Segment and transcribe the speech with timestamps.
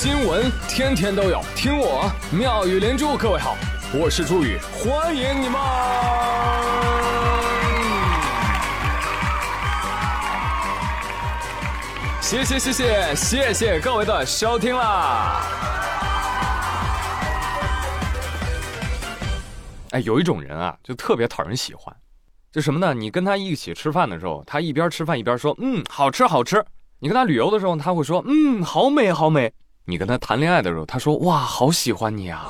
[0.00, 3.16] 新闻天天都有，听我妙语连珠。
[3.16, 3.56] 各位好，
[3.92, 5.60] 我是朱宇，欢迎你们！
[12.20, 15.42] 谢谢谢谢谢谢各位的收听啦！
[19.90, 21.92] 哎，有一种人啊，就特别讨人喜欢，
[22.52, 22.94] 就什么呢？
[22.94, 26.64] 你跟他一起吃饭的时候，他一边吃饭一边说：“嗯，好吃好吃。”
[27.02, 29.52] 你跟他旅游的时候，他会说：“嗯，好美好美。”
[29.88, 32.44] 你跟他谈恋爱的时候，他说：“哇，好喜欢你啊！”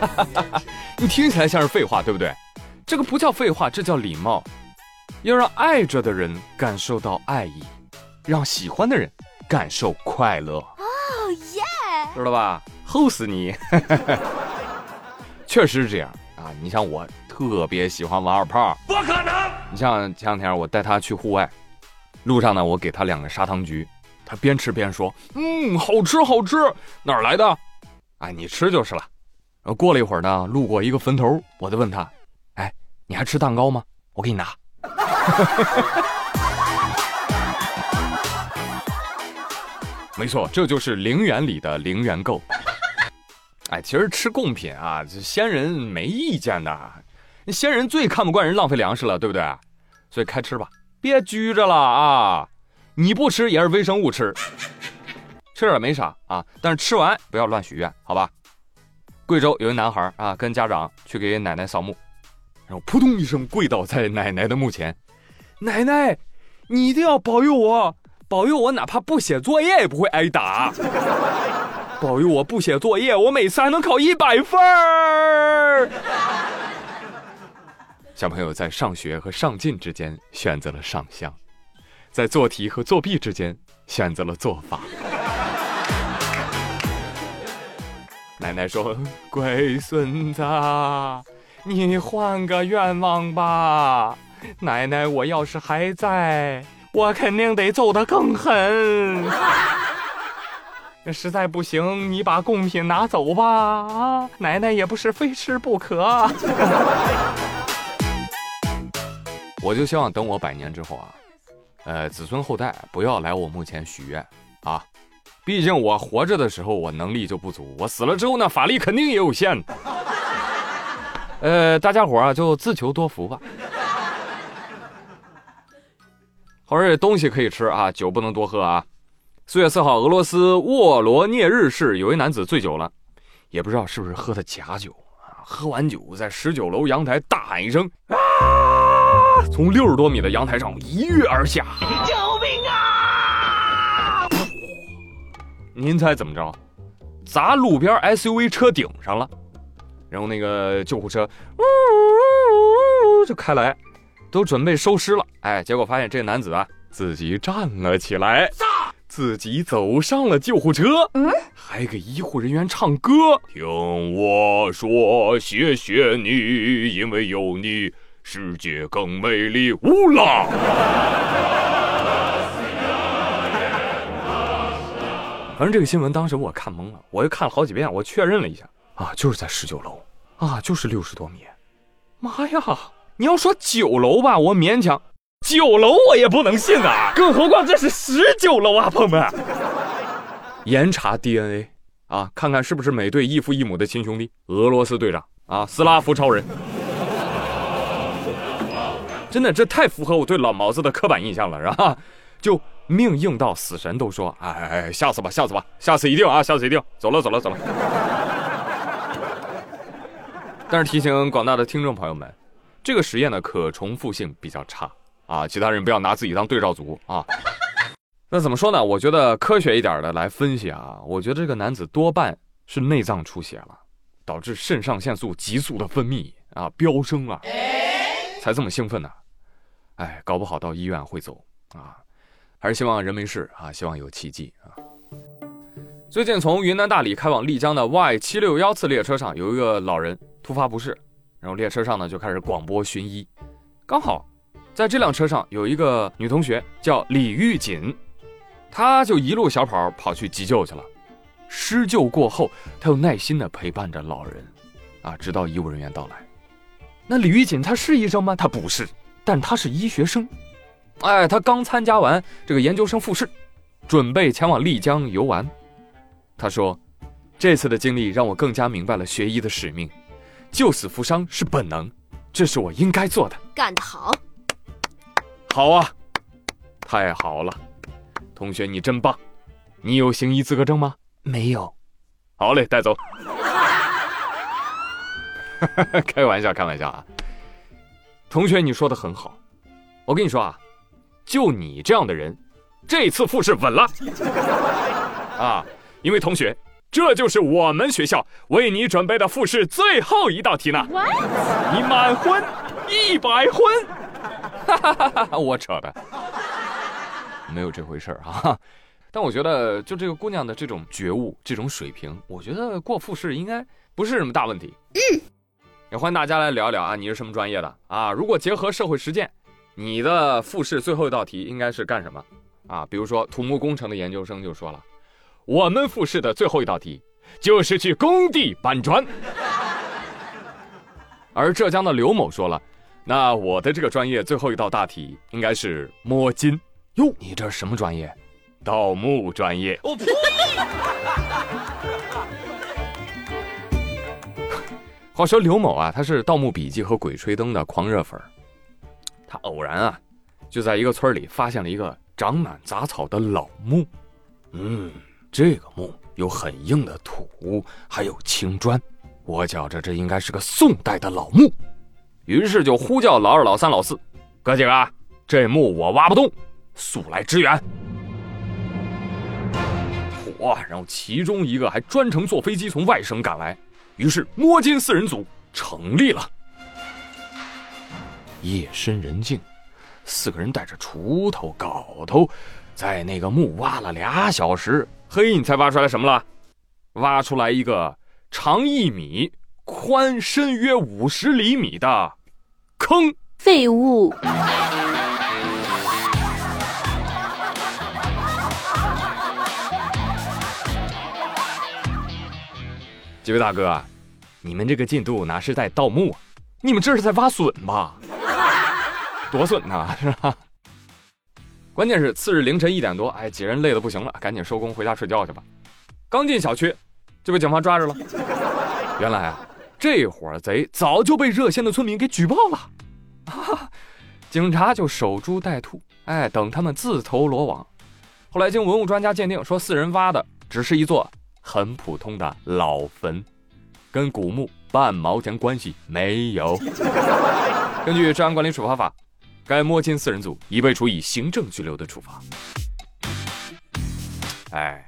[0.98, 2.34] 你听起来像是废话，对不对？
[2.84, 4.42] 这个不叫废话，这叫礼貌。
[5.22, 7.62] 要让爱着的人感受到爱意，
[8.26, 9.08] 让喜欢的人
[9.48, 10.58] 感受快乐。
[10.58, 10.74] 哦
[11.54, 11.62] 耶，
[12.12, 12.60] 知道吧？
[12.88, 13.54] 齁死你！
[15.46, 16.50] 确实是这样啊。
[16.60, 19.32] 你像我特别喜欢王二胖，不可能。
[19.70, 21.48] 你像前两天我带他去户外。
[22.26, 23.86] 路上呢，我给他两个砂糖橘，
[24.24, 26.56] 他边吃边说：“嗯，好吃好吃，
[27.04, 27.56] 哪儿来的？
[28.18, 29.04] 哎，你吃就是了。”
[29.62, 32.10] 然后过了一会儿呢，路过一个坟头，我就问他
[32.54, 32.72] ：“哎，
[33.06, 33.80] 你还吃蛋糕吗？
[34.12, 34.52] 我给你拿。
[40.18, 42.42] ”没错，这就是陵园里的陵园购。
[43.70, 46.92] 哎，其实吃贡品啊，这先人没意见的。
[47.52, 49.42] 先人最看不惯人浪费粮食了，对不对？
[50.10, 50.68] 所以开吃吧。
[51.00, 52.48] 别拘着了啊！
[52.94, 54.32] 你不吃也是微生物吃，
[55.54, 58.28] 吃点没啥啊，但是吃完不要乱许愿，好吧？
[59.26, 61.96] 贵州有一男孩啊，跟家长去给奶奶扫墓，
[62.66, 64.96] 然后扑通一声跪倒在奶奶的墓前，
[65.58, 66.16] 奶奶，
[66.68, 67.96] 你一定要保佑我，
[68.28, 70.72] 保佑我哪怕不写作业也不会挨打，
[72.00, 75.90] 保佑我不写作业，我每次还能考一百分儿。
[78.16, 81.30] 小朋友在上学和上进之间选择了上香，
[82.10, 83.54] 在做题和作弊之间
[83.86, 84.80] 选择了做法。
[88.38, 88.96] 奶奶说
[89.28, 90.42] ：“乖孙子，
[91.64, 94.16] 你换个愿望吧。
[94.60, 99.26] 奶奶，我要是还在，我肯定得揍得更狠。
[101.04, 103.44] 那实在不行，你把贡品拿走吧。
[103.44, 106.26] 啊，奶奶也不是非吃不可。”
[109.66, 111.14] 我就希望等我百年之后啊，
[111.86, 114.24] 呃，子孙后代不要来我墓前许愿
[114.62, 114.80] 啊，
[115.44, 119.60] 毕竟我活着的时候我能力就不足，我死了之后呢法力肯定也有限。
[121.40, 123.40] 呃，大家伙啊就自求多福吧。
[126.64, 128.84] 好，这东西可以吃啊，酒不能多喝啊。
[129.48, 132.88] 四月四号，俄罗斯沃罗涅日市有一男子醉酒了，
[133.50, 134.92] 也不知道是不是喝的假酒
[135.24, 138.75] 啊，喝完酒在十九楼阳台大喊一声啊。
[139.52, 141.64] 从六十多米的阳台上一跃而下，
[142.04, 144.28] 救命啊！
[145.74, 146.54] 您猜怎么着？
[147.24, 149.28] 砸路边 SUV 车顶上了，
[150.10, 151.24] 然后那个救护车
[151.58, 153.74] 呜呜呜就开来，
[154.30, 155.24] 都准备收尸了。
[155.40, 158.50] 哎，结果发现这男子啊自己站了起来，
[159.08, 163.12] 自己走上了救护车，嗯，还给医护人员唱歌。
[163.48, 163.64] 听
[164.14, 167.90] 我说，谢谢你，因为有你。
[168.28, 170.46] 世界更美丽，乌拉！
[175.56, 180.02] 反正这个新闻当时我看懵了，我又看了好几遍，我确认了一下，啊，就是在十九楼，
[180.38, 181.44] 啊，就是六十多米。
[182.18, 182.60] 妈呀！
[183.16, 185.00] 你要说九楼吧，我勉强；
[185.46, 189.24] 九楼我也不能信啊，更何况这是十九楼啊，朋友们！
[190.64, 191.68] 严查 DNA，
[192.08, 196.44] 啊，看看是不是美队异父异母的亲兄弟，俄罗斯队长啊，斯拉夫超人。
[199.30, 201.96] 真的，这太符合我对老毛子的刻板印象了，是吧？
[202.40, 207.58] 就命硬到死神都说：“哎哎，下次吧，下次吧，下次一定啊，下次一定。”走了，走了，走了。
[210.68, 212.32] 但是提醒广大的听众朋友们，
[212.84, 214.90] 这个实验的可重复性比较差
[215.26, 217.24] 啊，其他人不要拿自己当对照组啊。
[218.28, 218.84] 那怎么说呢？
[218.84, 222.36] 我觉得科学一点的来分析啊，我觉得这个男子多半
[222.66, 223.78] 是内脏出血了，
[224.24, 227.40] 导致肾上腺素急速的分泌啊飙升了，
[228.42, 229.08] 才这么兴奋呢。
[229.96, 231.42] 哎，搞不好到医院会走
[231.74, 231.96] 啊，
[232.58, 234.76] 还是希望人没事啊，希望有奇迹啊。
[236.10, 240.96] 最近从云南大理开往丽江的 Y 七六幺次列车上，有一个老人突发不适，
[241.40, 243.26] 然后列车上呢就开始广播寻医。
[243.86, 244.26] 刚好
[244.74, 247.94] 在这辆车上有一个女同学叫李玉锦，
[248.70, 250.84] 她就一路小跑跑去急救去了。
[251.48, 254.46] 施救过后，她又耐心的陪伴着老人，
[255.02, 256.16] 啊，直到医务人员到来。
[257.06, 258.36] 那李玉锦她是医生吗？
[258.36, 258.86] 她不是。
[259.26, 260.28] 但他是医学生，
[261.00, 263.28] 哎，他刚参加完这个研究生复试，
[263.88, 265.44] 准备前往丽江游玩。
[266.38, 266.78] 他说
[267.36, 269.90] ：“这次的经历让我更加明白了学医的使命，
[270.52, 271.90] 救死扶伤是本能，
[272.32, 274.12] 这是我应该做的。”干得好！
[275.52, 275.90] 好啊，
[276.82, 277.52] 太好了，
[278.32, 279.18] 同学你真棒！
[279.82, 280.94] 你有行医资格证吗？
[281.24, 281.74] 没有。
[282.36, 282.94] 好嘞，带走。
[286.06, 287.04] 开玩笑，开玩笑啊！
[288.36, 289.34] 同学，你说的很好。
[290.04, 290.54] 我跟你说啊，
[291.24, 292.36] 就你这样的人，
[292.86, 293.86] 这次复试稳了
[295.40, 295.64] 啊！
[296.02, 296.54] 因为同学，
[296.90, 300.86] 这就是我们学校为你准备的复试最后一道题呢。
[300.86, 302.44] 你满分
[302.90, 303.86] 一百分！
[304.66, 305.94] 哈哈哈哈我扯的，
[307.54, 308.58] 没有这回事儿啊。
[309.10, 314.74] 但我觉得，就这个姑娘的这种觉悟、这种水平，我觉得过复试应该不是什么大问题。
[314.92, 315.20] 嗯，
[315.92, 318.10] 也欢迎大家来聊一聊啊，你是什么专业的啊？
[318.10, 319.30] 如果结合社会实践，
[319.76, 322.24] 你的复试最后一道题应该是干什么
[322.66, 322.84] 啊？
[322.90, 324.82] 比如说土木工程的研究生就说了，
[325.44, 327.00] 我们复试的最后一道题
[327.40, 329.06] 就是去工地搬砖。
[331.32, 332.60] 而浙江的刘某说了，
[333.04, 336.60] 那我的这个专业最后一道大题应该是摸金。
[336.94, 338.12] 哟，你这是什么专业？
[338.64, 340.06] 盗墓专业，我呸！
[345.16, 348.20] 话说刘某啊，他是《盗墓笔记》和《鬼吹灯》的狂热粉
[349.26, 349.98] 他偶然啊，
[350.50, 353.86] 就在一个村里发现了一个长满杂草的老墓。
[354.52, 354.92] 嗯，
[355.32, 358.78] 这个墓有很硬的土，还有青砖，
[359.24, 361.50] 我觉着这应该是个宋代的老墓。
[362.26, 363.98] 于是就呼叫老二、老三、老四，
[364.42, 364.88] 哥几个，
[365.26, 366.30] 这墓我挖不动，
[366.74, 367.58] 速来支援。
[370.40, 370.62] 哇！
[370.68, 373.56] 然后其中一个还专程坐飞机从外省赶来，
[373.96, 376.30] 于是摸金四人组成立了。
[378.42, 379.40] 夜深人静，
[380.04, 382.28] 四个人带着锄头、镐头，
[382.74, 384.86] 在那个墓挖了俩小时。
[385.08, 386.24] 嘿，你猜挖出来什么了？
[386.94, 387.96] 挖出来一个
[388.30, 389.32] 长一米、
[389.64, 392.12] 宽深约五十厘米的
[392.78, 393.14] 坑。
[393.38, 394.14] 废物。
[403.26, 403.82] 几位大哥，
[404.40, 406.18] 你们这个进度哪是在盗墓啊，
[406.60, 407.96] 你们这是在挖笋吧？
[409.32, 410.32] 多笋呐，是吧？
[411.74, 415.42] 关键是次日凌晨一点多，哎，几人累得不行了，赶紧收工回家睡觉去吧。
[416.08, 416.72] 刚进小区，
[417.24, 417.96] 就被警方抓着了。
[419.00, 419.40] 原来啊，
[419.76, 423.68] 这伙贼早就被热心的村民给举报了，
[424.30, 427.66] 警察就守株待兔，哎，等他们自投罗网。
[428.30, 431.10] 后来经文物专家鉴定，说四人挖的只是一座。
[431.48, 433.24] 很普通的老坟，
[433.92, 436.58] 跟古墓半毛钱关系没有。
[437.86, 438.92] 根据治安管理处罚法，
[439.46, 442.20] 该摸金四人组已被处以行政拘留的处罚。
[444.50, 444.84] 哎，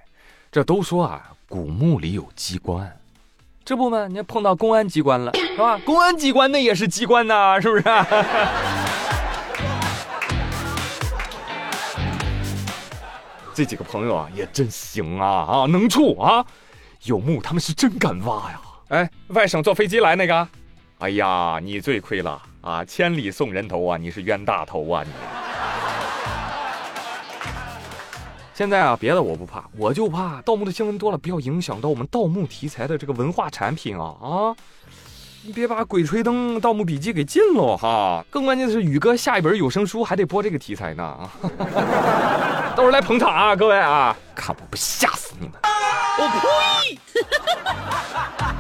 [0.51, 3.01] 这都说啊，古墓里有机关，
[3.65, 5.79] 这不嘛，你碰到公安机关了，是吧？
[5.87, 7.85] 公安机关那也是机关呐，是不是？
[13.59, 16.47] 这几个朋友啊，也真行啊啊，能处啊，
[17.07, 18.61] 有墓他们是真敢挖呀！
[18.87, 20.49] 哎，外省坐飞机来那个，
[20.99, 25.11] 哎呀，你最亏了啊，千里送人头啊，你是冤大头啊你！
[28.55, 34.55] 现在啊，别的我不怕，我就怕盗墓的新闻多了，不要影响到我们盗墓题材的这个文化产品啊啊！
[35.45, 38.25] 你别把《鬼吹灯》《盗墓笔记》给禁了哈！
[38.31, 41.67] 更关键的是，宇哥下一本有声书还得播这个题材呢到
[42.79, 44.15] 时候来捧场啊， 各位啊！
[44.37, 45.59] 看我不吓死你们！
[46.19, 46.99] 我呸！